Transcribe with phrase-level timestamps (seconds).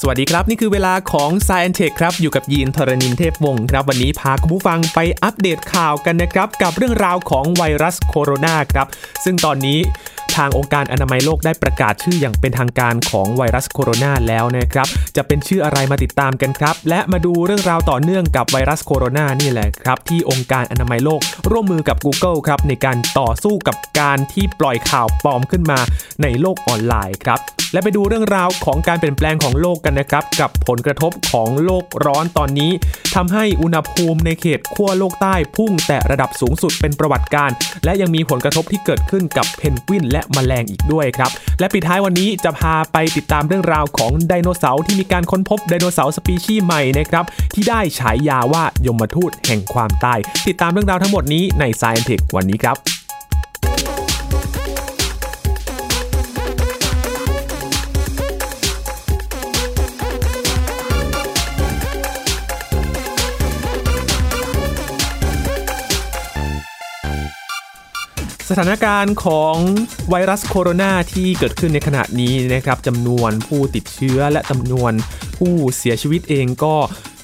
[0.00, 8.86] สวัสดีครับ นี่คือเวลาของ s ซ e n t e c h ครับ อยู่กับยีนทรณินเทพวงศ์ครับ วันนี้พาคุณผู้ฟังไปอัปเดตข่าวกันนะครับ กับเรื่องราวของไวรัสโคโรนาครับ
[9.24, 9.78] ซึ่งตอนนี้
[10.36, 14.86] ทางองค์การอนามัยโลกได้ประกาศชื่ออย่างเป็นทางการของไวรัสโคโรนาแล้วนะครับ
[15.16, 21.20] จะเป็นชื่ออะไรมาติดตามกันครับ และมาดูเรื่องราวต่อเนื่องกับไวรัสโคโรนานี่แหละครับ ที่องค์การอนามัยโลก
[21.50, 25.78] ร่วมมือกับ Google ครับในการต่อสู้กับการที่ปล่อยข่าวปลอมขึ้นมา
[26.22, 27.40] ในโลกออนไลน์ครับ
[27.72, 32.70] และไปดูเรื่องราวของการเปลี่ยนแปลงของโลกกันนะครับ กับผลกระทบของโลกร้อนตอนนี้
[33.14, 37.50] ทำให้อุณหภูมิในเขตขั้วโลกใต้พุ่งแต่ระดับสูงสุดเป็นประวัติการ
[37.84, 50.18] และยังมีผลกระทบที่เกิดขึ้นกับเพนกวินและแมลงอีกด้วยครับ และปิดท้ายวันนี้จะพาไปติดตามเรื่องราวของไดโนเสาร์ที่มีการค้นพบไดโนเสาร์สปีชีส์ใหม่นะครับที่ได้ฉายาว่ายมทูตแห่งความตาย
[50.48, 52.95] ติดตามเรื่องราวทั้งหมดนี้ใน Science Tech วันนี้ครับ
[68.50, 69.56] สถานการณ์ของ
[70.10, 74.92] ไวรัสโคโรนาที่เกิดขึ้นในขณะนี้นะครับจำนวนผู้ติดเชื้อและจำนวน
[75.38, 76.74] ผู้เสียชีวิตเองก็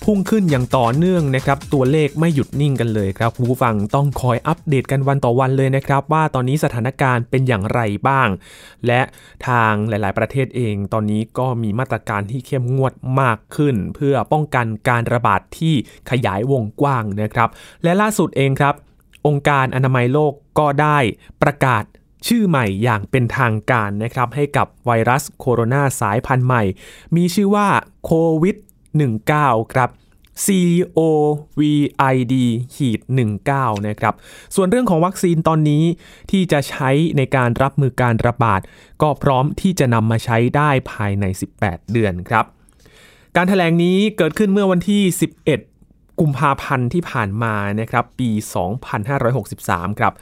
[0.05, 8.28] พุ่งขึ้นอย่างต่อเนื่องนะครับ ตัวเลขไม่หยุดนิ่งกันเลยครับคุณผู้ฟังต้องคอยอัปเดตกันวันต่อวันเลยนะครับ ว่าตอนนี้สถานการณ์เป็นอย่างไรบ้าง
[8.87, 9.00] และ
[9.47, 15.75] ทางหลาย ๆ ประเทศเอง ตอนนี้ก็มีมาตรการที่เข้มงวดมากขึ้น เพื่อป้องกันการระบาดที่
[16.11, 17.48] ขยายวงกว้างนะครับ
[17.83, 18.75] และล่าสุดเองครับ
[19.27, 20.98] องค์การอนามัยโลกก็ได้
[21.42, 21.84] ประกาศ
[22.27, 26.62] ชื่อใหม่อย่างเป็นทางการนะครับ ให้กับไวรัสโคโรนาสายพันธุ์ใหม่
[27.17, 27.69] มีชื่อว่า
[28.05, 28.12] โค
[28.43, 28.56] วิด
[29.19, 29.91] 19 ครับ
[30.47, 32.34] COVID
[32.75, 33.00] ขีด
[33.45, 34.15] 19นะครับ
[34.55, 35.84] ส่วนเรื่องของวัคซีนตอนนี้
[36.31, 38.61] ที่จะใช้ในการรับมือการระบาด
[39.03, 41.25] ก็พร้อมที่จะนำมาใช้ได้ภายใน
[41.59, 42.45] 18 เดือนครับ
[43.37, 45.03] การถแถลงนี้เกิดขึ้นเมื่อวันที่
[45.41, 45.72] 11
[46.21, 48.31] กุมภาพันธ์ที่ผ่านมานะครับปี
[49.15, 50.12] 2563 ครับ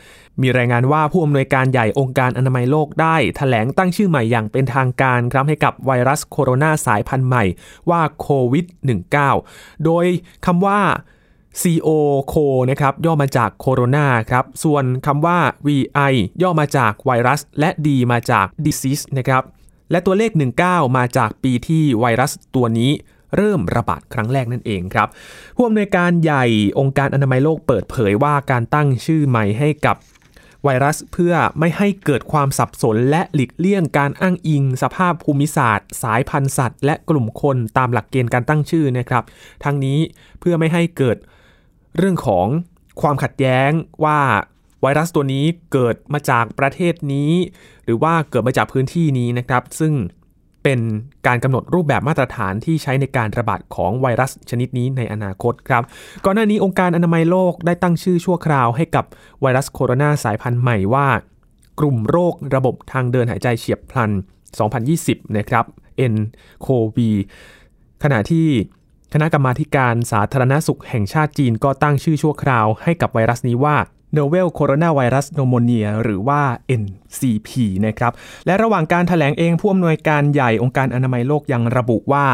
[0.42, 7.44] มีรายงานว่าผู้อำนวยการใหญ่องค์การอนามัยโลกได้ถแถลงตั้งชื่อใหม่อย่างเป็นทางการครับให้กับไวรัสโคโรนาสายพันธุ์ใหม่
[7.90, 8.66] ว่าโควิด
[9.24, 10.04] -19 โดย
[10.46, 10.80] คำว่า
[11.60, 11.88] CO
[12.26, 12.34] โค
[12.70, 16.12] นะครับย่อมาจากโคโรนาครับ ส่วนคำว่า VI
[16.42, 19.42] ย่อมาจากไวรัส และ D มาจาก disease นะครับ
[19.90, 20.30] และตัวเลข
[20.64, 22.92] 19 มาจากปีที่ไวรัสตัวนี้
[23.36, 25.08] เริ่มระบาดครั้งแรกนั่นเองครับ
[25.56, 26.44] ผู้อำนวยการใหญ่
[26.78, 29.96] องค์การอนามัยโลกเปิดเผยว่าการตั้งชื่อใหม่ให้กับ
[30.64, 39.24] ไวรัสเพื่อไม่ให้เกิดความสับสนและหลีกเลี่ยงการอ้างอิง สภาพภูมิศาสตร์ สายพันธุ์สัตว์ และกลุ่มคนตามหลักเกณฑ์การตั้งชื่อนะครับ
[39.64, 39.98] ทั้งนี้
[40.40, 41.16] เพื่อไม่ให้เกิด
[41.96, 42.46] เรื่องของ
[43.00, 43.70] ความขัดแย้ง
[44.04, 44.20] ว่า
[44.82, 47.32] ไวรัสตัวนี้เกิดมาจากประเทศนี้
[47.84, 49.92] หรือว่าเกิดมาจากพื้นที่นี้นะครับ ซึ่ง
[50.64, 50.80] เป็น
[51.26, 55.82] การกำหนดรูปแบบมาตรฐานที่ใช้ในการระบาดของไวรัสชนิดนี้ในอนาคตครับ
[56.24, 59.04] ก่อนหน้านี้องค์การอนามัยโลกได้ตั้งชื่อชั่วคราวให้กับ
[59.40, 61.08] ไวรัสโคโรนาสายพันธุ์ใหม่ว่า
[61.78, 64.10] กลุ่มโรคระบบทางเดินหายใจเฉียบพลัน
[64.74, 65.64] 2020 นะครับ
[66.12, 66.98] nCoV
[68.02, 68.48] ขณะที่
[69.12, 73.76] คณะกรรมาการสาธารณสุขแห่งชาติจีนก็ตั้งชื่อชั่วคราวให้กับไวรัสนี้ว่า
[74.16, 76.42] Novel Coronavirus Pneumonia หรือว่า
[76.82, 77.50] NCP
[77.86, 78.12] นะครับ
[78.46, 82.26] และระหว่างการถแถลงเองผู้อำนวยการใหญ่องค์การอนามัยโลกยังระบุว่า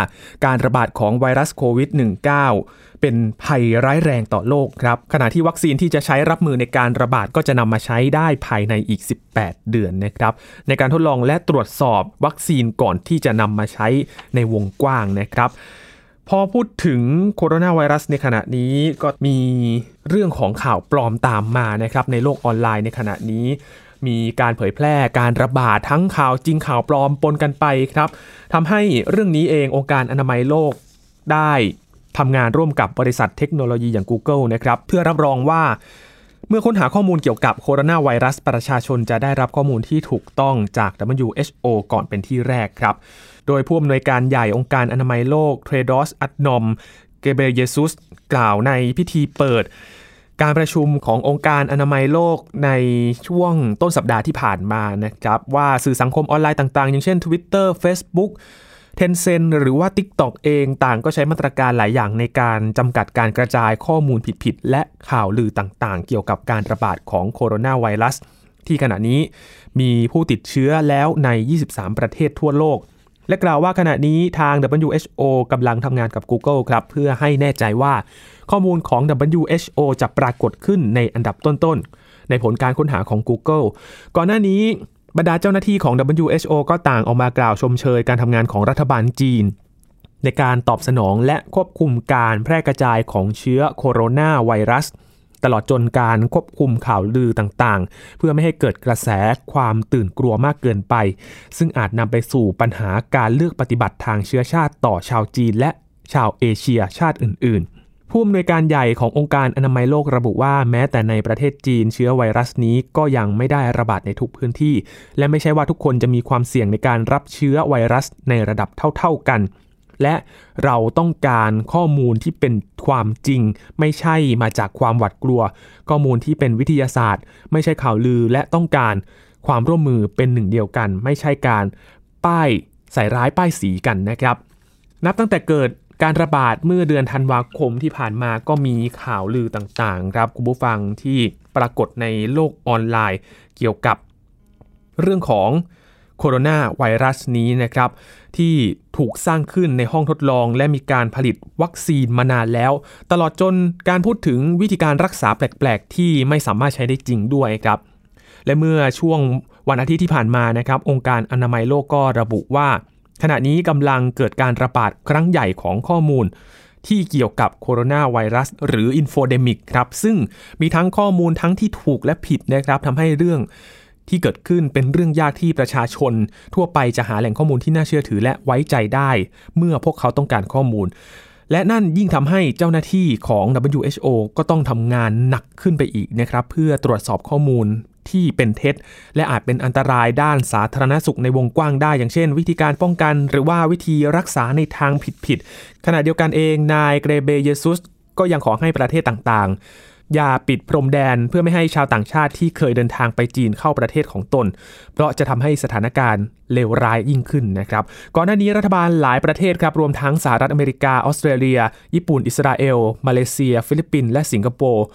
[0.45, 1.89] การระบาดของไวรัสโควิด
[2.45, 9.01] -19 เป็นภัยร้ายแรงต่อโลกครับ ขณะที่วัคซีนที่จะใช้รับมือในการระบาดก็จะนำมาใช้ได้ภายในอีก
[9.37, 10.33] 18 เดือนนะครับ
[10.69, 13.89] ในการทดลองและตรวจสอบวัคซีนก่อนที่จะนำมาใช้
[14.35, 15.51] ในวงกว้างนะครับ
[16.29, 17.03] พอพูดถึง
[17.37, 19.39] โคโรนาไวรัสในขณะนี้ก็มี
[20.09, 23.47] เรื่องของข่าวปลอมตามมานะครับในโลกออนไลน์ในขณะนี้
[24.07, 28.09] มีการเผยแพร่การระบาดทั้งข่าวจริงข่าวปลอมปนกันไปครับ
[28.55, 30.73] ทำให้เรื่องนี้เององค์การอนามัยโลก
[31.33, 31.53] ได้
[32.19, 35.63] ทำงานร่วมกับบริษัทเทคโนโลยีอย่าง Google นะครับเพื่อรับรองว่า
[36.49, 40.91] เมื่อค้นหาข้อมูลเกี่ยวกับโคโรนาไวรัส ประชาชนจะได้รับข้อมูลที่ถูกต้องจาก
[41.27, 42.95] WHO ก่อนเป็นที่แรกครับ
[43.47, 46.65] โดยผู้อำนวยการใหญ่องค์การอนามัยโลกเทรดอสอัตนอม
[47.21, 47.93] เกเบเยซุส
[48.33, 49.65] กล่าวในพิธีเปิด
[50.43, 52.71] การประชุมขององค์การอนามัยโลกใน
[53.27, 53.53] ช่วง
[53.83, 58.31] ต้นสัปดาห์ที่ผ่านมานะครับว่าสื่อสังคมออนไลน์ต่างๆ อย่างเช่น Twitter Facebook
[58.99, 68.17] Tencent หรือว่า TikTok เองต่างก็ใช้มาตรการหลายอย่างในการจำกัดการกระจายข้อมูลผิดๆและข่าวลือต่างๆ เกี่ยวกับการระบาดของโคโรนาไวรัส
[68.67, 69.21] ที่ขณะนี้
[69.81, 71.29] มีผู้ติดเชื้อแล้วใน
[71.67, 72.79] 23 ประเทศทั่วโลก
[73.29, 77.95] และกล่าวว่าขณะนี้ทาง WHO กำลังทำงานกับ Google ครับ เพื่อให้แน่ใจว่า
[78.51, 79.03] ข้อมูลของ
[79.37, 83.67] WHO จะปรากฏขึ้นในอันดับต้นๆ ในผลการค้นหาของ Google
[84.17, 84.63] ก่อนหน้านี้
[85.19, 89.45] บรรดาเจ้าหน้าที่ของ WHO ก็ต่างออกมากล่าวชมเชยการทำงานของรัฐบาลจีน
[90.25, 94.87] ในการตอบสนองและควบคุมการแพร่กระจายของเชื้อโคโรนาไวรัส
[95.47, 99.09] ตลอดจนการควบคุมข่าวลือต่างๆ เพื่อไม่ให้เกิดกระแส
[99.53, 100.95] ความตื่นกลัวมากเกินไป
[101.57, 105.71] ซึ่งอาจนำไปสู่ปัญหาการเลือกปฏิบัติทางเชื้อชาติต่อชาวจีน และ
[106.13, 114.75] ชาวเอเชียชาติอื่น ๆผู้อำนวยการใหญ่ขององค์การอนามัยโลกระบุว่าแม้แต่ในประเทศจีนเชื้อไวรัสนี้ก็ยังไม่ได้ระบาดในทุกพื้นที่
[115.19, 118.69] และไม่ใช่ว่าทุกคนจะมีความเสี่ยงในการรับเชื้อไวรัสในระดับ
[118.99, 119.41] เท่า ๆกัน
[120.03, 120.15] และ
[120.65, 122.55] เราต้องการข้อมูลที่เป็น
[122.87, 123.43] ความจริง
[123.79, 125.43] ไม่ใช่มาจากความหวาดกลัว
[125.89, 127.23] ข้อมูลที่เป็นวิทยาศาสตร์
[127.53, 128.95] ไม่ใช่ข่าวลือและต้องการ
[129.47, 131.65] ความร่วมมือเป็นหนึ่งเดียวกัน ไม่ใช่การ
[132.25, 132.49] ป้าย
[132.93, 134.37] ใส่ร้ายป้ายสีกันนะครับ
[135.05, 135.71] นับตั้งแต่เกิด
[136.03, 141.19] การระบาดเมื่อเดือนธันวาคมที่ผ่านมาก็มีข่าวลือต่างๆ ครับคุณผู้ฟังที่
[141.57, 143.21] ปรากฏในโลกออนไลน์
[143.57, 143.97] เกี่ยวกับ
[145.01, 145.51] เรื่องของ
[146.19, 147.91] โคโรนาไวรัสนี้นะครับ
[148.37, 148.55] ที่
[148.97, 152.73] ถูกสร้างขึ้นในห้องทดลองและมีการผลิตวัคซีนมานานแล้ว
[153.13, 153.55] ตลอดจน
[153.89, 157.79] การพูดถึงวิธีการรักษาแปลก ๆ ที่ไม่สามารถใช้ได้จริงด้วยครับ
[158.47, 159.21] และเมื่อช่วง
[159.69, 162.69] วันอาทิตย์ที่ผ่านมานะครับ องค์การอนามัยโลกก็ระบุว่า
[163.23, 166.27] ขณะนี้กำลังเกิดการระบาดครั้งใหญ่ของข้อมูล
[166.87, 170.17] ที่เกี่ยวกับโคโรนาไวรัสหรือ infodemic ครับ ซึ่ง
[170.61, 173.41] มีทั้งข้อมูลทั้งที่ถูกและผิดนะครับทำให้เรื่อง
[174.09, 176.13] ที่เกิดขึ้นเป็นเรื่องยากที่ประชาชน
[176.55, 179.11] ทั่วไปจะหาแหล่งข้อมูลที่น่าเชื่อถือและไว้ใจได้
[179.57, 180.87] เมื่อพวกเขาต้องการข้อมูล
[181.51, 184.07] และนั่นยิ่งทำให้เจ้าหน้าที่ของ WHO
[184.37, 187.67] ก็ต้องทำงานหนักขึ้นไปอีกนะครับเพื่อตรวจสอบข้อมูล
[188.11, 188.75] ที่เป็นเท็จ
[189.17, 194.93] และอาจเป็นอันตรายด้านสาธารณสุขในวงกว้างได้ อย่างเช่น วิธีการป้องกัน หรือว่าวิธีรักษาในทาง
[195.27, 197.79] ผิดๆขณะเดียวกันเองนายเกรเบเยซุส
[198.19, 204.47] ก็ยังขอให้ประเทศต่างๆ อย่าปิดพรมแดนเพื่อไม่ให้ชาวต่างชาติที่เคยเดินทางไปจีนเข้าประเทศของตน
[204.93, 207.85] เพราะจะทำให้สถานการณ์เลวร้ายยิ่งขึ้นนะครับ
[208.17, 211.61] ก่อนหน้านี้รัฐบาลหลายประเทศครับรวมทั้งสหรัฐอเมริกา ออสเตรเลีย
[211.95, 214.87] ญี่ปุ่น อิสราเอล มาเลเซีย ฟิลิปปินส์และสิงคโปร์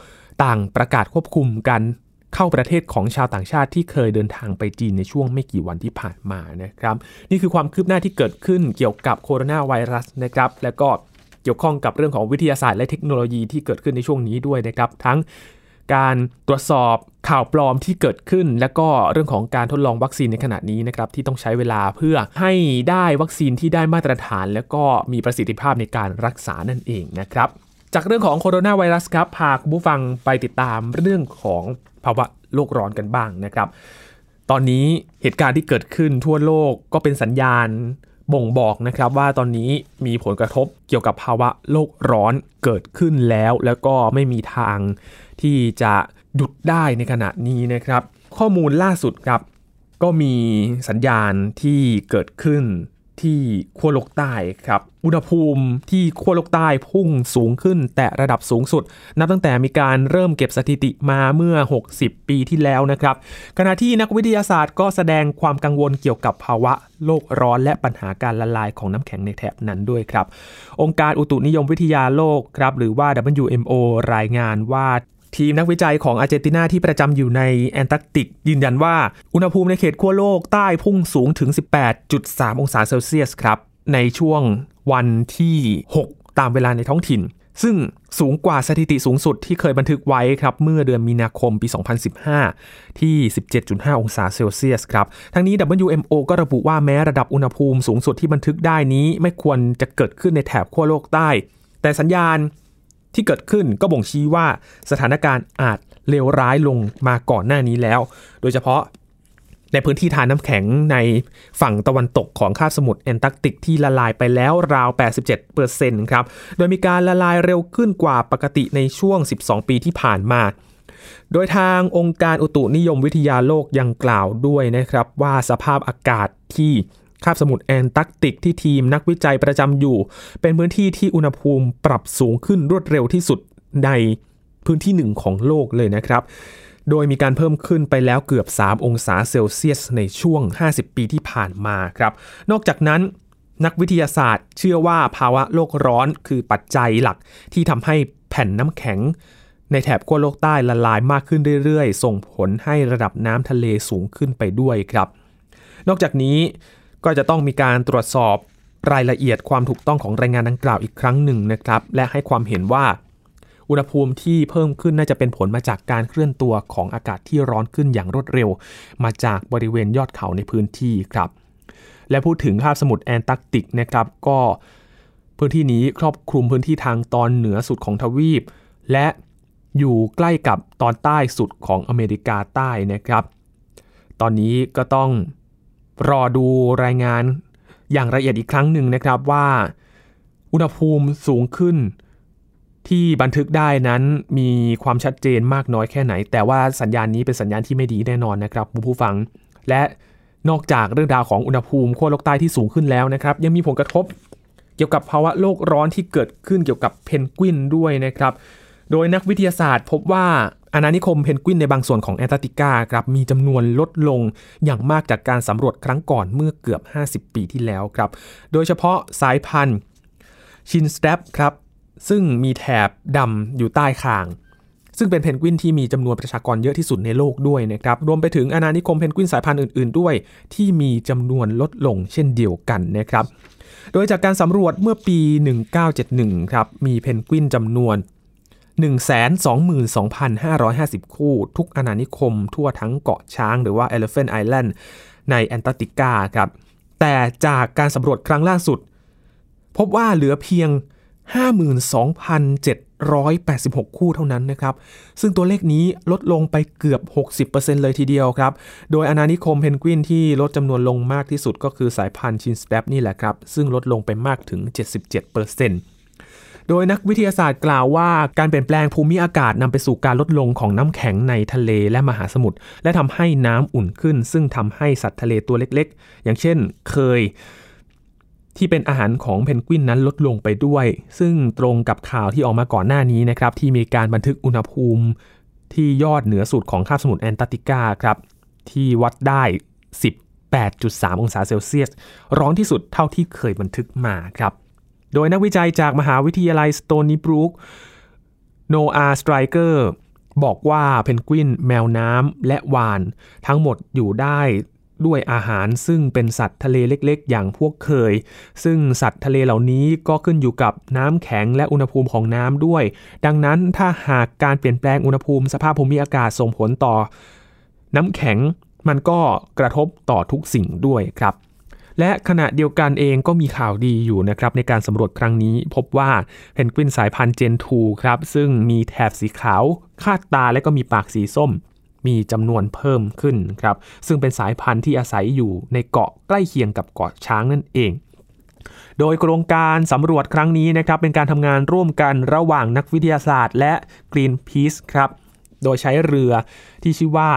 [0.43, 1.81] ต่างประกาศควบคุมการ
[2.35, 6.95] เข้าประเทศของชาวต่างชาติที่เคยเดินทางไปจีนในช่วงไม่กี่วันที่ผ่านมานะครับ
[7.31, 10.89] นี่คือความคืบหน้าที่เกิดขึ้นเกี่ยวกับโคโรนาไวรัสนะครับ และก็
[11.43, 15.17] เกี่ยวข้องกับเรื่องของวิทยาศาสตร์และเทคโนโลยีที่เกิดขึ้นในช่วงนี้ด้วยนะครับ ทั้ง
[15.95, 16.15] การ
[16.47, 16.95] ตรวจสอบ
[17.29, 22.53] ข่าวปลอมที่เกิดขึ้น และก็เรื่องของการทดลองวัคซีนในขณะนี้นะครับที่ต้องใช้เวลาเพื่อให้
[22.89, 27.49] ได้วัคซีนที่ได้มาตรฐาน และก็มีประสิทธิภาพในการรักษานั่นเองนะครับ
[27.93, 31.63] จากเรื่องของโคโรนาไวรัสครับพาคุณผู้ฟังไปติดตามเรื่องของ
[32.03, 33.67] ภาวะโลกร้อนกันบ้างนะครับ
[34.49, 34.85] ตอนนี้
[35.21, 37.67] เหตุการณ์ที่เกิดขึ้นทั่วโลกก็เป็นสัญญาณ
[38.33, 39.69] บ่งบอกนะครับว่าตอนนี้
[40.05, 42.33] มีผลกระทบเกี่ยวกับภาวะโลกร้อน
[42.63, 44.77] เกิดขึ้นแล้ว แล้วก็ไม่มีทาง
[45.41, 45.93] ที่จะ
[46.35, 48.01] หยุดได้ในขณะนี้นะครับ
[48.37, 49.41] ข้อมูลล่าสุดครับ
[50.03, 50.33] ก็มี
[50.89, 52.63] สัญญาณที่เกิดขึ้น
[53.23, 53.39] ที่
[53.77, 54.33] ขั้วโลกใต้
[54.67, 58.83] ครับอุณหภูมิที่ขั้วโลกใต้พุ่งสูงขึ้น แต่ระดับสูงสุด
[59.19, 61.55] นับตั้งแต่มีการเริ่มเก็บสถิติมาเมื่อ
[61.93, 63.15] 60 ปีที่แล้วนะครับ
[63.57, 66.73] ขณะที่นักวิทยาศาสตร์ก็แสดงความกังวลเกี่ยวกับภาวะ
[67.05, 70.25] โลกร้อนและปัญหาการละลายของน้ำแข็งในแถบนั้นด้วยครับ
[70.81, 73.07] องค์การอุตุนิยมวิทยาโลกครับหรือว่า
[73.43, 73.73] WMO
[74.15, 74.87] รายงานว่า
[75.37, 78.95] ทีมนักวิจัยของอาร์เจนตินาที่ประจำอยู่ในแอนตาร์กติก ยืนยันว่า
[79.33, 81.49] อุณหภูมิในเขตขั้วโลกใต้พุ่งสูงถึง
[82.05, 83.57] 18.3 องศาเซลเซียสครับ
[83.93, 84.41] ในช่วง
[84.91, 85.07] วัน
[85.37, 85.57] ที่
[85.97, 87.21] 6 ตามเวลาในท้องถิ่น
[87.63, 87.75] ซึ่ง
[88.19, 91.67] สูงกว่าสถิติสูงสุดที่เคยบันทึกไว้ครับ เมื่อเดือนมีนาคมปี
[92.33, 93.15] 2015 ที่
[93.59, 101.29] 17.5 องศาเซลเซียสครับ ทั้งนี้ WMO ก็ระบุว่าแม้ระดับอุณหภูมิสูงสุดที่บันทึกได้นี้ ไม่ควรจะเกิดขึ้นในแถบขั้วโลกใต้
[101.81, 102.37] แต่สัญญาณ
[103.15, 104.45] ที่เกิดขึ้นก็บ่งชี้ว่า
[104.91, 106.77] สถานการณ์อาจเลวร้ายลง
[107.07, 107.99] มาก่อนหน้านี้แล้ว
[108.41, 108.81] โดยเฉพาะ
[109.73, 110.97] ในพื้นที่ทานน้ำแข็งใน
[111.61, 114.89] ฝั่งตะวันตกของคาบสมุทรแอนตาร์กติกที่ละลายไปแล้วราว
[115.49, 116.25] 87%ครับ
[116.57, 120.41] โดยมีการละลายเร็วขึ้นกว่าปกติในช่วง 12 ปีที่ผ่านมา
[121.33, 126.73] โดยทางองค์การอุตุนิยมวิทยาโลกยังกล่าวด้วยนะครับว่าสภาพอากาศที่
[127.23, 129.97] คาบสมุทรแอนตาร์กติกที่ทีมนักวิจัยประจำอยู่
[130.41, 133.39] เป็นพื้นที่ที่อุณหภูมิปรับสูงขึ้นรวดเร็วที่สุด
[133.85, 133.89] ใน
[134.65, 136.23] พื้นที่หนึ่งของโลกเลยนะครับ
[136.89, 142.13] โดยมีการเพิ่มขึ้นไปแล้วเกือบ 3 องศาเซลเซียสในช่วง 50 ปีที่ผ่านมาครับ
[142.51, 143.01] นอกจากนั้น
[143.65, 147.17] นักวิทยาศาสตร์เชื่อว่าภาวะโลกร้อนคือปัจจัยหลัก
[147.53, 147.95] ที่ทำให้
[148.29, 148.99] แผ่นน้ำแข็ง
[149.71, 155.07] ในแถบขั้วโลกใต้ละลายมากขึ้นเรื่อยๆ ส่งผลให้ระดับน้ำทะเลสูงขึ้นไปด้วยครับ
[155.87, 156.37] นอกจากนี้
[157.05, 158.37] ก็จะต้องมีการตรวจสอบ
[158.91, 162.85] รายละเอียดความถูกต้องของรายงานดังกล่าวอีกครั้งหนึ่งนะครับ และให้ความเห็นว่า
[163.69, 168.49] อุณหภูมิที่เพิ่มขึ้นน่าจะเป็นผลมาจากการเคลื่อนตัวของอากาศที่ร้อนขึ้นอย่างรวดเร็ว
[169.03, 171.29] มาจากบริเวณยอดเขาในพื้นที่ครับ
[172.09, 174.39] และพูดถึงคาบสมุทรแอนตาร์กติกนะครับ ก็
[175.37, 178.41] พื้นที่นี้ครอบคลุมพื้นที่ทางตอนเหนือสุดของทวีป
[178.91, 179.07] และ
[179.77, 183.23] อยู่ใกล้กับตอนใต้สุดของอเมริกาใต้นะครับ
[184.21, 185.09] ตอนนี้ก็ต้อง
[186.09, 186.45] รอดู
[186.83, 187.23] รายงาน
[187.93, 189.47] อย่างละเอียดอีกครั้งหนึ่งนะครับว่า
[190.53, 191.77] อุณหภูมิสูงขึ้น
[192.87, 194.01] ที่บันทึกได้นั้น
[194.37, 194.49] มี
[194.83, 199.15] ความชัดเจนมากน้อยแค่ไหน แต่ว่าสัญญาณนี้เป็นสัญญาณที่ไม่ดีแน่นอนนะครับผู้ฟัง
[199.69, 199.81] และ
[200.49, 204.05] นอกจากเรื่องราวของอุณหภูมิขั้วโลกใต้ที่สูงขึ้นแล้วนะครับ ยังมีผลกระทบ
[204.75, 208.33] เกี่ยวกับภาวะโลกร้อนที่เกิดขึ้นเกี่ยวกับเพนกวินด้วยนะครับ
[208.91, 210.27] โดยนักวิทยาศาสตร์พบว่า
[210.73, 214.21] อาณานิคมเพนกวินในบางส่วนของแอนตาร์กติกาครับมีจำนวนลดลง
[214.65, 218.09] อย่างมากจากการสำรวจครั้งก่อนเมื่อเกือบ 50 ปีที่แล้วครับ
[218.51, 219.77] โดยเฉพาะสายพันธุ์
[220.69, 221.53] chinstrap ครับ
[222.09, 224.25] ซึ่งมีแถบดำอยู่ใต้คาง
[224.97, 230.13] ซึ่งเป็นเพนกวินที่มีจำนวนประชากรเยอะที่สุดในโลกด้วยนะครับ รวมไปถึงอาณานิคมเพนกวินสายพันธุ์อื่นๆ ด้วย
[230.53, 233.25] ที่มีจำนวนลดลงเช่นเดียวกันนะครับ
[233.93, 235.19] โดยจากการสำรวจเมื่อปี
[235.85, 237.95] 1971 ครับ มีเพนกวินจำนวน
[238.81, 244.69] 122,550 คู่ ทุกอาณานิคมทั่วทั้งเกาะช้างหรือว่า Elephant Island
[245.31, 246.49] ในแอนตาร์กติกาครับ
[246.99, 248.79] แต่จากการสำรวจครั้งล่าสุด
[249.77, 250.69] พบว่าเหลือเพียง
[251.43, 254.75] 52,786 คู่เท่านั้นนะครับ
[255.21, 257.01] ซึ่งตัวเลขนี้ลดลงไปเกือบ
[257.47, 258.51] 60%เลยทีเดียวครับ
[258.91, 264.61] โดยอาณานิคมเพนกวินที่ลดจำนวนลงมากที่สุดก็คือสายพันธุ์ chinstrap นี่แหละครับ ซึ่งลดลงไปมากถึง
[265.37, 266.00] 77%
[266.69, 276.57] โดยนักวิทยาศาสตร์กล่าวว่าการเปลี่ยนแปลงภูมิอากาศนำไปสู่การลดลงของน้ำแข็งในทะเลและมหาสมุทรและทำให้น้ำอุ่นขึ้น ซึ่งทำให้สัตว์ทะเลตัวเล็กๆ อย่างเช่น
[276.89, 277.21] เคย
[278.57, 280.85] ที่เป็นอาหารของเพนกวินนั้นลดลงไปด้วย
[281.19, 285.05] ซึ่งตรงกับข่าวที่ออกมาก่อนหน้านี้นะครับที่มีการบันทึกอุณหภูมิ
[285.73, 288.17] ที่ยอดเหนือสุดของคาบสมุทรแอนตาร์กติกาครับ
[288.71, 289.43] ที่วัดได้
[290.13, 291.89] 18.3 องศาเซลเซียส
[292.39, 294.53] ร้อนที่สุดเท่าที่เคยบันทึกมาครับ
[295.13, 297.51] โดยนักวิจัยจากมหาวิทยาลัยสโตนีบรูค
[298.69, 299.87] โนอาห์ สไตรเกอร์
[300.43, 303.01] บอกว่าเพนกวินแมวน้ำและวาฬ
[303.47, 304.41] ทั้งหมดอยู่ได้
[305.05, 308.13] ด้วยอาหารซึ่งเป็นสัตว์ทะเลเล็กๆ อย่างพวกเคย
[308.63, 312.83] ซึ่งสัตว์ทะเลเหล่านี้ก็ขึ้นอยู่กับน้ำแข็งและอุณหภูมิของน้ำด้วย
[313.25, 316.95] ดังนั้นถ้าหากการเปลี่ยนแปลงอุณหภูมิสภาพภูมิอากาศส่งผลต่อ
[317.95, 318.37] น้ำแข็ง
[318.87, 319.19] มันก็
[319.59, 321.33] กระทบต่อทุกสิ่งด้วยครับ
[322.01, 326.11] และขณะเดียวกันเองก็มีข่าวดีอยู่นะครับในการสำรวจครั้งนี้พบว่า
[326.53, 329.63] เพนกวินสายพันธุ์เจนทูครับซึ่งมีแถบสีขาว
[330.03, 331.51] คาดตาและก็มีปากสีส้ม
[332.07, 333.75] มีจำนวนเพิ่มขึ้นครับ
[334.07, 337.91] ซึ่งเป็นสายพันธุ์ที่อาศัยอยู่ในเกาะใกล้เคียงกับเกาะช้างนั่นเอง
[338.99, 343.73] โดยโครงการสำรวจครั้งนี้นะครับเป็นการทำงานร่วมกันระหว่างนักวิทยาศาสตร์ และ
[344.13, 345.09] Greenpeace ครับ
[345.63, 346.31] โดยใช้เรือ
[346.83, 347.31] ที่ชื่อว่า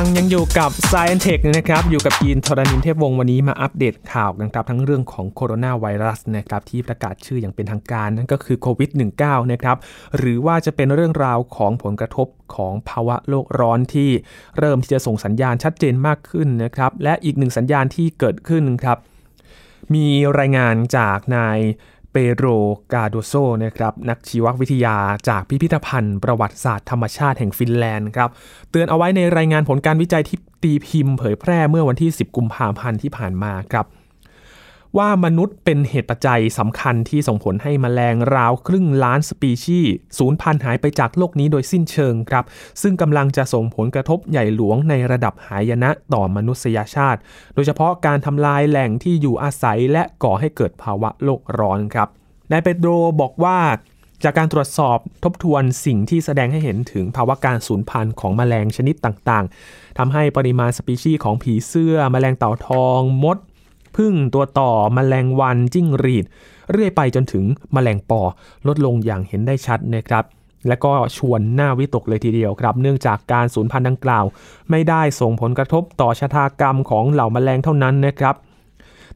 [0.00, 9.76] ฟังยังอยู่กับ Science Tech นะครับอยู่กับยีนทรณินเทพวงศ์วันนี้มาอัปเดตข่าวกันครับทั้งเรื่องของโคโรนาไวรัสนะครับที่ประกาศชื่ออย่างเป็นทางการนั่นก็คือโควิด -19 นะครับ
[10.16, 14.10] หรือว่าจะเป็นเรื่องราวของผลกระทบของภาวะโลกร้อนที่
[14.58, 18.98] เริ่มที่จะส่งสัญญาณชัดเจนมากขึ้นนะครับและอีกหนึ่งสัญญาณที่เกิดขึ้นครับ
[19.94, 20.06] มี
[20.38, 21.58] รายงานจากนาย
[22.12, 22.46] เปโร
[22.92, 23.32] กาโดโซ
[23.64, 24.96] นะครับนักชีววิทยา
[25.28, 28.30] จากพิพิธภัณฑ์ประวัติศาสตร์ธรรมชาติแห่งฟินแลนด์ครับ
[28.70, 33.86] เตือนเอาไว้ในรายงานผลการวิจัยที่ตีพิมพ์เผยแพร่เมื่อวันที่ 10 กุมภาพันธ์ที่ผ่านมาครับ
[34.98, 42.44] ว่ามนุษย์เป็นเหตุปัจจัยสำคัญที่ส่งผลให้แมลงราวครึ่งล้านสปีชีส์สูญพันธุ์หายไปจากโลกนี้โดยสิ้นเชิงครับ
[42.82, 47.20] ซึ่งกำลังจะส่งผลกระทบใหญ่หลวงในระดับหายนะต่อมนุษยชาติ
[47.54, 52.08] โดยเฉพาะการทำลายแหล่งที่อยู่อาศัยและก่อให้เกิดภาวะโลกร้อนครับ
[52.50, 52.88] นายเปโดร
[53.20, 53.58] บอกว่า
[54.24, 63.38] จากการตรวจสอบทบทวนสิ่งที่แสดงให้เห็นถึงภาวะการสูญพันธุ์ของแมลงชนิดต่างๆ ทำให้ปริมาณสปีชีส์ของผีเสื้อแมลงเต่าทอง มด
[63.96, 66.24] พึ่งตัวต่อแมลงวันจิ้งหรีด
[66.70, 68.22] เรื่อยไปจนถึงแมลงปอ
[68.66, 70.24] ลดลงอย่างเห็นได้ชัดนะครับ
[70.68, 74.24] และก็ชวนหน้าวิตกเลยทีเดียวครับ เนื่องจากการสูญพันธุ์ดังกล่าว
[74.70, 78.34] ไม่ได้ส่งผลกระทบต่อชะตากรรมของเหล่าแมลงเท่านั้นนะครับ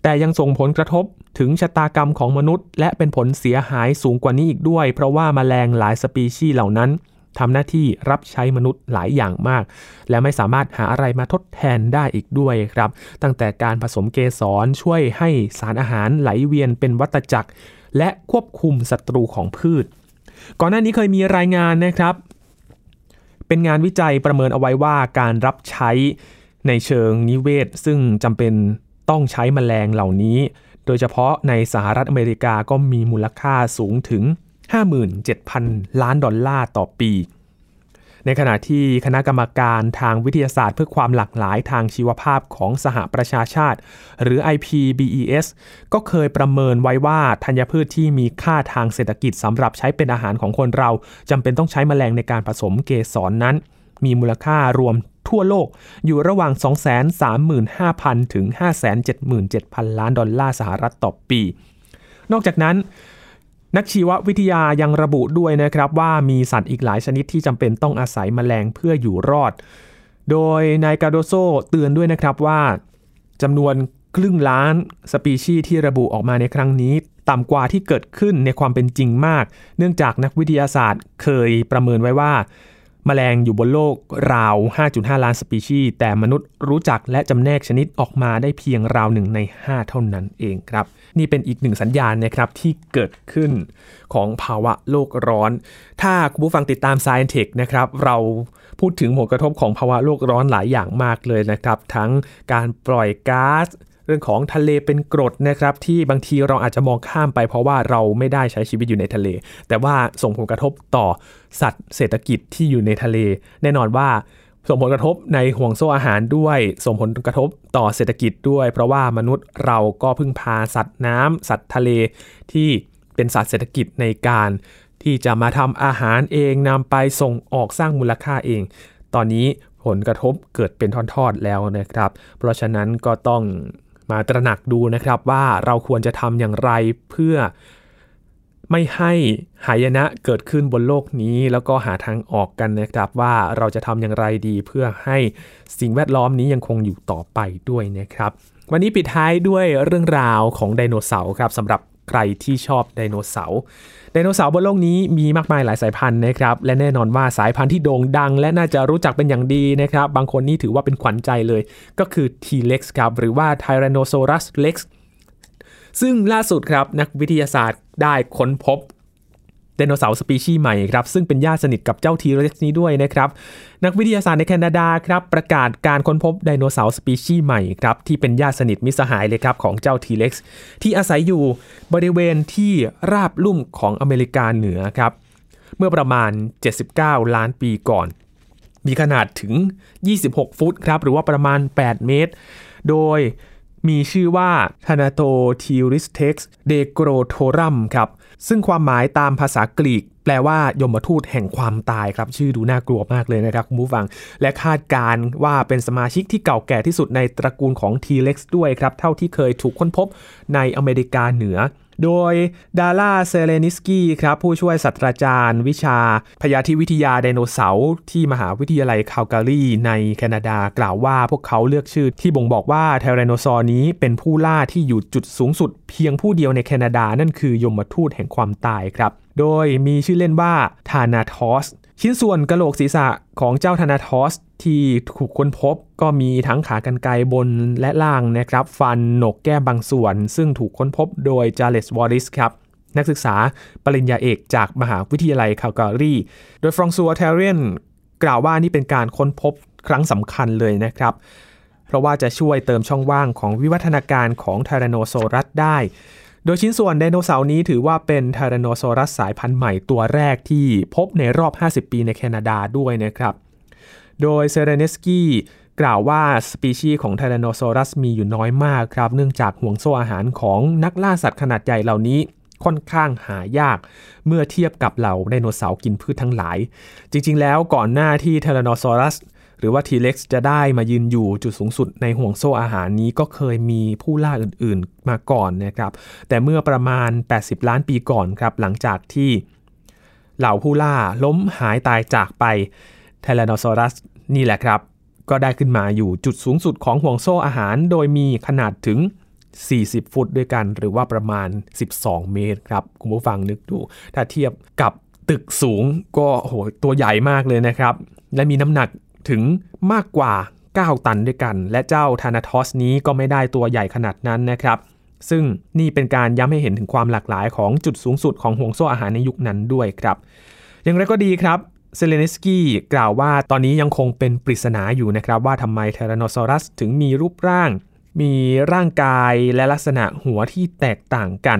[0.02, 1.04] แต่ยังส่งผลกระทบ
[1.38, 6.90] ถึงชะตากรรมของมนุษย์ และเป็นผลเสียหายสูงกว่านี้อีกด้วย เพราะว่าแมลงหลายสปีชีส์เหล่านั้น
[7.38, 9.62] ทำหน้าที่รับใช้มนุษย์หลายอย่างมาก
[10.10, 12.90] และไม่สามารถหาอะไรมาทดแทนได้อีกด้วยครับ
[13.22, 17.50] ตั้งแต่การผสมเกสรช่วยให้สารอาหารไหลเวียนเป็นวัตจักร
[17.96, 19.84] และควบคุมศัตรูของพืช
[20.60, 22.14] ก่อนหน้านี้เคยมีรายงานนะครับ
[23.48, 25.90] เป็นงานวิจัยประเมินเอาไว้ว่าการรับใช้
[26.66, 28.52] ในเชิงนิเวศ ซึ่งจำเป็น
[29.10, 30.38] ต้องใช้แมลงเหล่านี้
[30.86, 34.22] โดยเฉพาะในสหรัฐอเมริกาก็มีมูลค่าสูงถึง
[35.32, 37.12] 57,000 ล้านดอลลาร์ต่อปี
[38.28, 43.78] ในขณะที่คณะกรรมการทางวิทยาศาสตร์เพื่อความหลากหลายทางชีวภาพของสหประชาชาติ
[44.22, 45.46] หรือ IPBES
[45.92, 50.90] ก็เคยประเมินไว้ว่าธัญพืชที่มีค่าทางเศรษฐกิจสำหรับใช้เป็นอาหารของคนเรา
[51.30, 53.56] จำเป็นต้องใช้แมลงในการผสมเกสรนนั้น
[54.04, 54.94] มีมูลค่ารวม
[55.28, 55.68] ทั่วโลก
[56.06, 56.52] อยู่ระหว่าง
[57.42, 58.46] 235,000 ถึง
[59.22, 61.40] 577,000 ล้านดอลลาร์สหรัฐต่อปี
[62.32, 62.76] นอกจากนั้น
[63.76, 69.52] นักชีววิทยายังระบุด้วยนะครับว่ามีสัตว์อีกหลายชนิดที่จำเป็นต้องอาศัยแมลงเพื่ออยู่รอด
[70.30, 71.32] โดยนายกาโดโซ
[71.70, 72.60] เตือนด้วยนะครับว่า
[73.42, 73.74] จำนวน
[74.16, 74.74] ครึ่งล้าน
[75.12, 76.94] สปีชีส์ที่ระบุออกมาในครั้งนี้
[77.30, 79.44] ต่ำกว่าที่เกิดขึ้นในความเป็นจริงมาก
[79.78, 82.32] เนื่องจากนักวิทยาศาสตร์เคยประเมินไว้ว่า
[83.06, 83.96] แมลงอยู่บนโลก
[84.32, 84.56] ราว
[84.90, 90.86] 5.5 ล้านสปีชีส์แต่มนุษย์รู้จักและจำแนกชนิดออกมาได้เพียงราวหนึ่งใน 5 เท่านั้นเองครับ
[91.18, 93.52] นี่เป็นอีกหนึ่งสัญญาณนะครับที่เกิดขึ้น
[94.14, 95.50] ของภาวะโลกร้อน
[96.02, 98.16] ถ้าคุณผู้ฟังติดตาม Science Tech นะครับเรา
[98.80, 102.10] พูดถึงผลกระทบของภาวะโลกร้อนหลายอย่างมากเลยนะครับ ทั้ง
[102.52, 103.68] การปล่อยก๊าซ
[104.06, 109.28] เรื่องของทะเลเป็นกรดนะครับที่บางทีเราอาจจะมองข้ามไปเพราะว่าเราไม่ได้ใช้ชีวิตอยู่ในทะเล
[109.68, 111.06] แต่ว่าส่งผลกระทบต่อ
[111.60, 113.18] สัตว์เศรษฐกิจที่อยู่ในทะเล
[113.62, 114.08] แน่นอนว่า
[114.68, 121.90] ส่งผลกระทบในห่วงโซ่อาหารด้วย ส่งผลกระทบต่อเศรษฐกิจด้วย เพราะว่ามนุษย์เราก็พึ่งพาสัตว์น้ำสัตว์ทะเล
[122.52, 122.68] ที่
[123.14, 124.50] เป็นสัตว์เศรษฐกิจในการ
[125.02, 128.62] ที่จะมาทำอาหารเองนำไปส่งออกสร้างมูลค่าเอง
[129.14, 129.46] ตอนนี้
[129.84, 133.42] ผลกระทบเกิดเป็นทอดๆแล้วนะครับ เพราะฉะนั้นก็ต้อง
[134.10, 136.70] มาตระหนักดูนะครับว่าเราควรจะทำอย่างไร
[137.10, 137.36] เพื่อ
[138.70, 139.12] ไม่ให้
[139.66, 145.18] หายนะเกิดขึ้นบนโลกนี้ แล้วก็หาทางออกกันนะครับว่าเราจะทำอย่างไรดีเพื่อให้
[145.80, 147.38] สิ่งแวดล้อมนี้ยังคงอยู่ต่อไป
[147.70, 148.30] ด้วยนะครับ
[148.72, 153.60] วันนี้ปิดท้ายด้วยเรื่องราวของไดโนเสาร์ครับสำหรับ ใครที่ชอบไดโนเสาร์
[154.12, 161.62] ไดโนเสาร์บนโลกนี้มีมากมายหลายสายพันธุ์นะครับและแน่นอนว่าสายพันธุ์ที่โด่งดัง และน่าจะรู้จักเป็นอย่างดีนะครับบางคนนี่ถือว่าเป็นขวัญใจเลย
[161.98, 164.76] ก็คือ T-Rex ครับหรือว่า Tyrannosaurus Rex
[166.00, 168.78] ซึ่งล่าสุดครับนักวิทยาศาสตร์ได้ค้นพบ
[169.76, 173.28] ไดโนเสาร์สปีชีส์ใหม่ครับซึ่งเป็นญาติสนิทกับเจ้า T-Rex นี้ด้วยนะครับ
[173.84, 180.42] นักวิทยาศาสตร์ในแคนาดาครับประกาศการค้นพบไดโนเสาร์สปีชีส์ใหม่ครับที่เป็นญาติสนิทมิสหายเลยครับของเจ้า T-Rex
[180.82, 181.42] ที่อาศัยอยู่
[181.94, 182.72] บริเวณที่
[183.12, 185.12] ราบลุ่มของอเมริกาเหนือครับ
[185.76, 186.30] เมื่อประมาณ
[186.82, 188.06] 79 ล้านปีก่อน
[188.86, 189.52] มีขนาดถึง
[190.06, 192.32] 26 ฟุตครับหรือว่าประมาณ 8 เมตร
[192.88, 193.20] โดย
[193.88, 194.50] มีชื่อว่า
[194.86, 195.30] t h a n a t o
[195.64, 196.34] t i r i s t e x
[196.70, 198.08] d e g r o t o r u m ครับ
[198.48, 204.04] ซึ่งความหมายตามภาษากรีก แปลว่ายมทูตแห่งความตายครับ ชื่อดูน่ากลัวมากเลยนะครับคุณผู้ฟัง
[204.42, 210.06] และคาดการณ์ว่าเป็นสมาชิกที่เก่าแก่ที่สุดในตระกูลของ T-Rex ด้วยครับ เท่าที่เคยถูกค้นพบ
[210.54, 211.58] ในอเมริกาเหนือ
[212.04, 212.32] โดย
[212.78, 215.98] ดาร่าเซเลนิสกี้ครับผู้ช่วยศาสตราจารย์ วิชา
[216.42, 230.54] พยาธิวิทยาไดโนเสาร์ที่มหาวิทยาลัยคาลการีในแคนาดากล่าวว่าพวกเขาเลือกชื่อที่บ่งบอกว่าไทแรนโนซอร์นี้เป็นผู้ล่าที่อยู่จุดสูงสุด เพียงผู้เดียวในแคนาดานั่นคือยมทูตแห่งความตายครับ โดยมีชื่อเล่นว่า
[230.90, 231.66] ทานาทอส
[232.00, 233.06] ชิ้นส่วนกระโหลกศีรษะ
[233.40, 234.32] ของเจ้าธนาทอส
[234.64, 234.82] ที่
[235.16, 237.48] ถูกค้นพบก็มีทั้งขากรรไกรบน
[237.80, 242.52] และล่างนะครับ ฟันหนกแก้มบางส่วน ซึ่งถูกค้นพบโดยจาเลสวอริสครับ
[242.96, 243.34] นักศึกษา
[243.84, 246.14] ปริญญาเอกจากมหาวิทยาลัยคาลการี
[246.60, 247.60] โดยฟรองซัวเทเรียน
[248.22, 249.52] กล่าวว่านี่เป็นการค้นพบ
[249.88, 251.14] ครั้งสำคัญเลยนะครับ
[251.86, 255.76] เพราะว่าจะช่วยเติมช่องว่างของวิวัฒนาการของไทแรนโนซอรัสได้
[256.46, 263.34] โดยชิ้นส่วนไดโนเสาร์นี้ถือว่าเป็นไทแรนโนซอรัสสายพันธุ์ใหม่ตัวแรกที่พบในรอบ 50 ปีในแคนาดาด้วยนะครับ
[264.22, 265.28] โดยเซเรเนสกี้
[265.80, 272.20] กล่าวว่าสปีชีส์ของไทแรนโนซอรัสมีอยู่น้อยมากครับ เนื่องจากห่วงโซ่อาหารของนักล่าสัตว์ขนาดใหญ่เหล่านี้
[272.64, 273.78] ค่อนข้างหายาก
[274.26, 276.58] เมื่อเทียบกับเหล่าไดโนเสาร์กินพืชทั้งหลาย
[277.12, 279.16] จริงๆ แล้วก่อนหน้าที่ไทแรนโนซอรัส
[279.58, 285.92] หรือว่า T-Rex จะได้มายืนอยู่จุดสูงสุดในห่วงโซ่อาหารนี้ก็เคยมีผู้ล่าอื่นๆมาก่อนนะครับ
[286.28, 289.30] แต่เมื่อประมาณ 80 ล้านปีก่อนครับ หลังจากที่
[290.38, 292.44] เหล่าผู้ล่าล้มหายตายจากไป
[293.22, 293.94] ไทแรนโนซอรัส
[294.34, 294.80] นี่แหละครับ
[295.30, 298.98] ก็ได้ขึ้นมาอยู่จุดสูงสุดของห่วงโซ่อาหาร โดยมีขนาดถึง
[299.56, 301.48] 40 ฟุตด้วยกัน หรือว่าประมาณ
[301.92, 303.78] 12 เมตรครับ คุณผู้ฟังนึกดู
[304.14, 304.92] ถ้าเทียบกับ
[305.30, 305.82] ตึกสูง
[306.18, 307.94] ก็โหตัวใหญ่มากเลยนะครับ
[308.34, 308.88] และมีน้ำหนัก
[309.28, 309.42] ถึง
[309.92, 310.34] มากกว่า
[310.70, 314.78] 9 ตันด้วยกัน และเจ้าธานาทอสนี้ก็ไม่ได้ตัวใหญ่ขนาดนั้นนะครับ
[315.30, 315.44] ซึ่ง
[315.78, 320.16] นี่เป็นการย้ำให้เห็นถึงความหลากหลายของจุดสูงสุดของห่วงโซ่อาหารในยุคนั้นด้วยครับ
[320.84, 321.58] อย่างไรก็ดีครับ
[321.96, 327.70] เซเลนสกี้กล่าวว่าตอนนี้ยังคงเป็นปริศนาอยู่นะครับ ว่าทำไมเทรานอซอรัสถึงมีรูปร่าง
[328.20, 328.32] มี
[328.72, 331.58] ร่างกายและลักษณะหัวที่แตกต่างกัน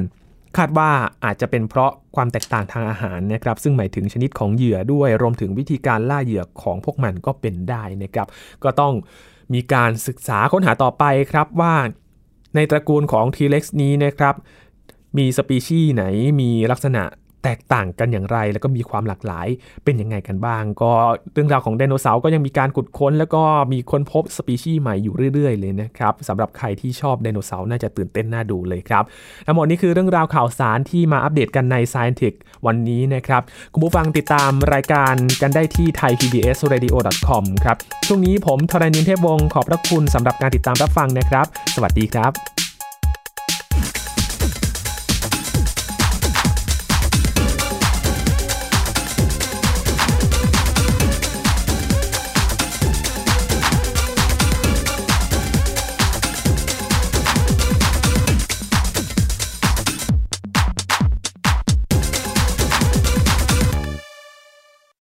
[0.57, 0.91] คาดว่า
[1.25, 8.29] อาจจะเป็นเพราะความแตกต่างทางอาหารนะครับซึ่งหมายถึงชนิดของเหยื่อด้วยรวมถึงวิธีการล่าเหยื่อของพวกมันก็เป็นได้นะครับ
[8.65, 8.95] ก็ต้อง
[9.55, 11.75] มีการศึกษาค้นหาต่อไปครับว่า
[12.55, 14.35] ในตระกูลของ T-Rex นี้นะครับ
[15.19, 16.05] มีสปีชีส์ไหน
[16.41, 17.03] มีลักษณะ
[17.47, 19.47] แตกต่างกันอย่างไร แล้วก็มีความหลากหลาย
[19.85, 20.93] เป็นยังไงกันบ้าง ก็
[21.35, 29.05] เรื่องราวของไดโนเสาร์ก็ยังมีการขุดค้น แล้วก็มีค้นพบสปีชีส์ใหม่อยู่เรื่อยๆ เลยนะครับสำหรับใครที่ชอบไดโนเสาร์น่าจะตื่นเต้นน่าดูเลยครับ
[29.47, 32.35] ทั้งหมดนี้คือเรื่องราวข่าวสารที่มาอัปเดตกันใน Science Tech
[32.67, 42.56] วันนี้นะครับคุณผู้ฟังติดตามรายการกันได้ที่ thaipbsradio.com ครับช่วงนี้ผมทรณินเทพวงศ์ขอบพระคุณสำหรับการติดตามรับฟังนะครับ สวัสดีครับ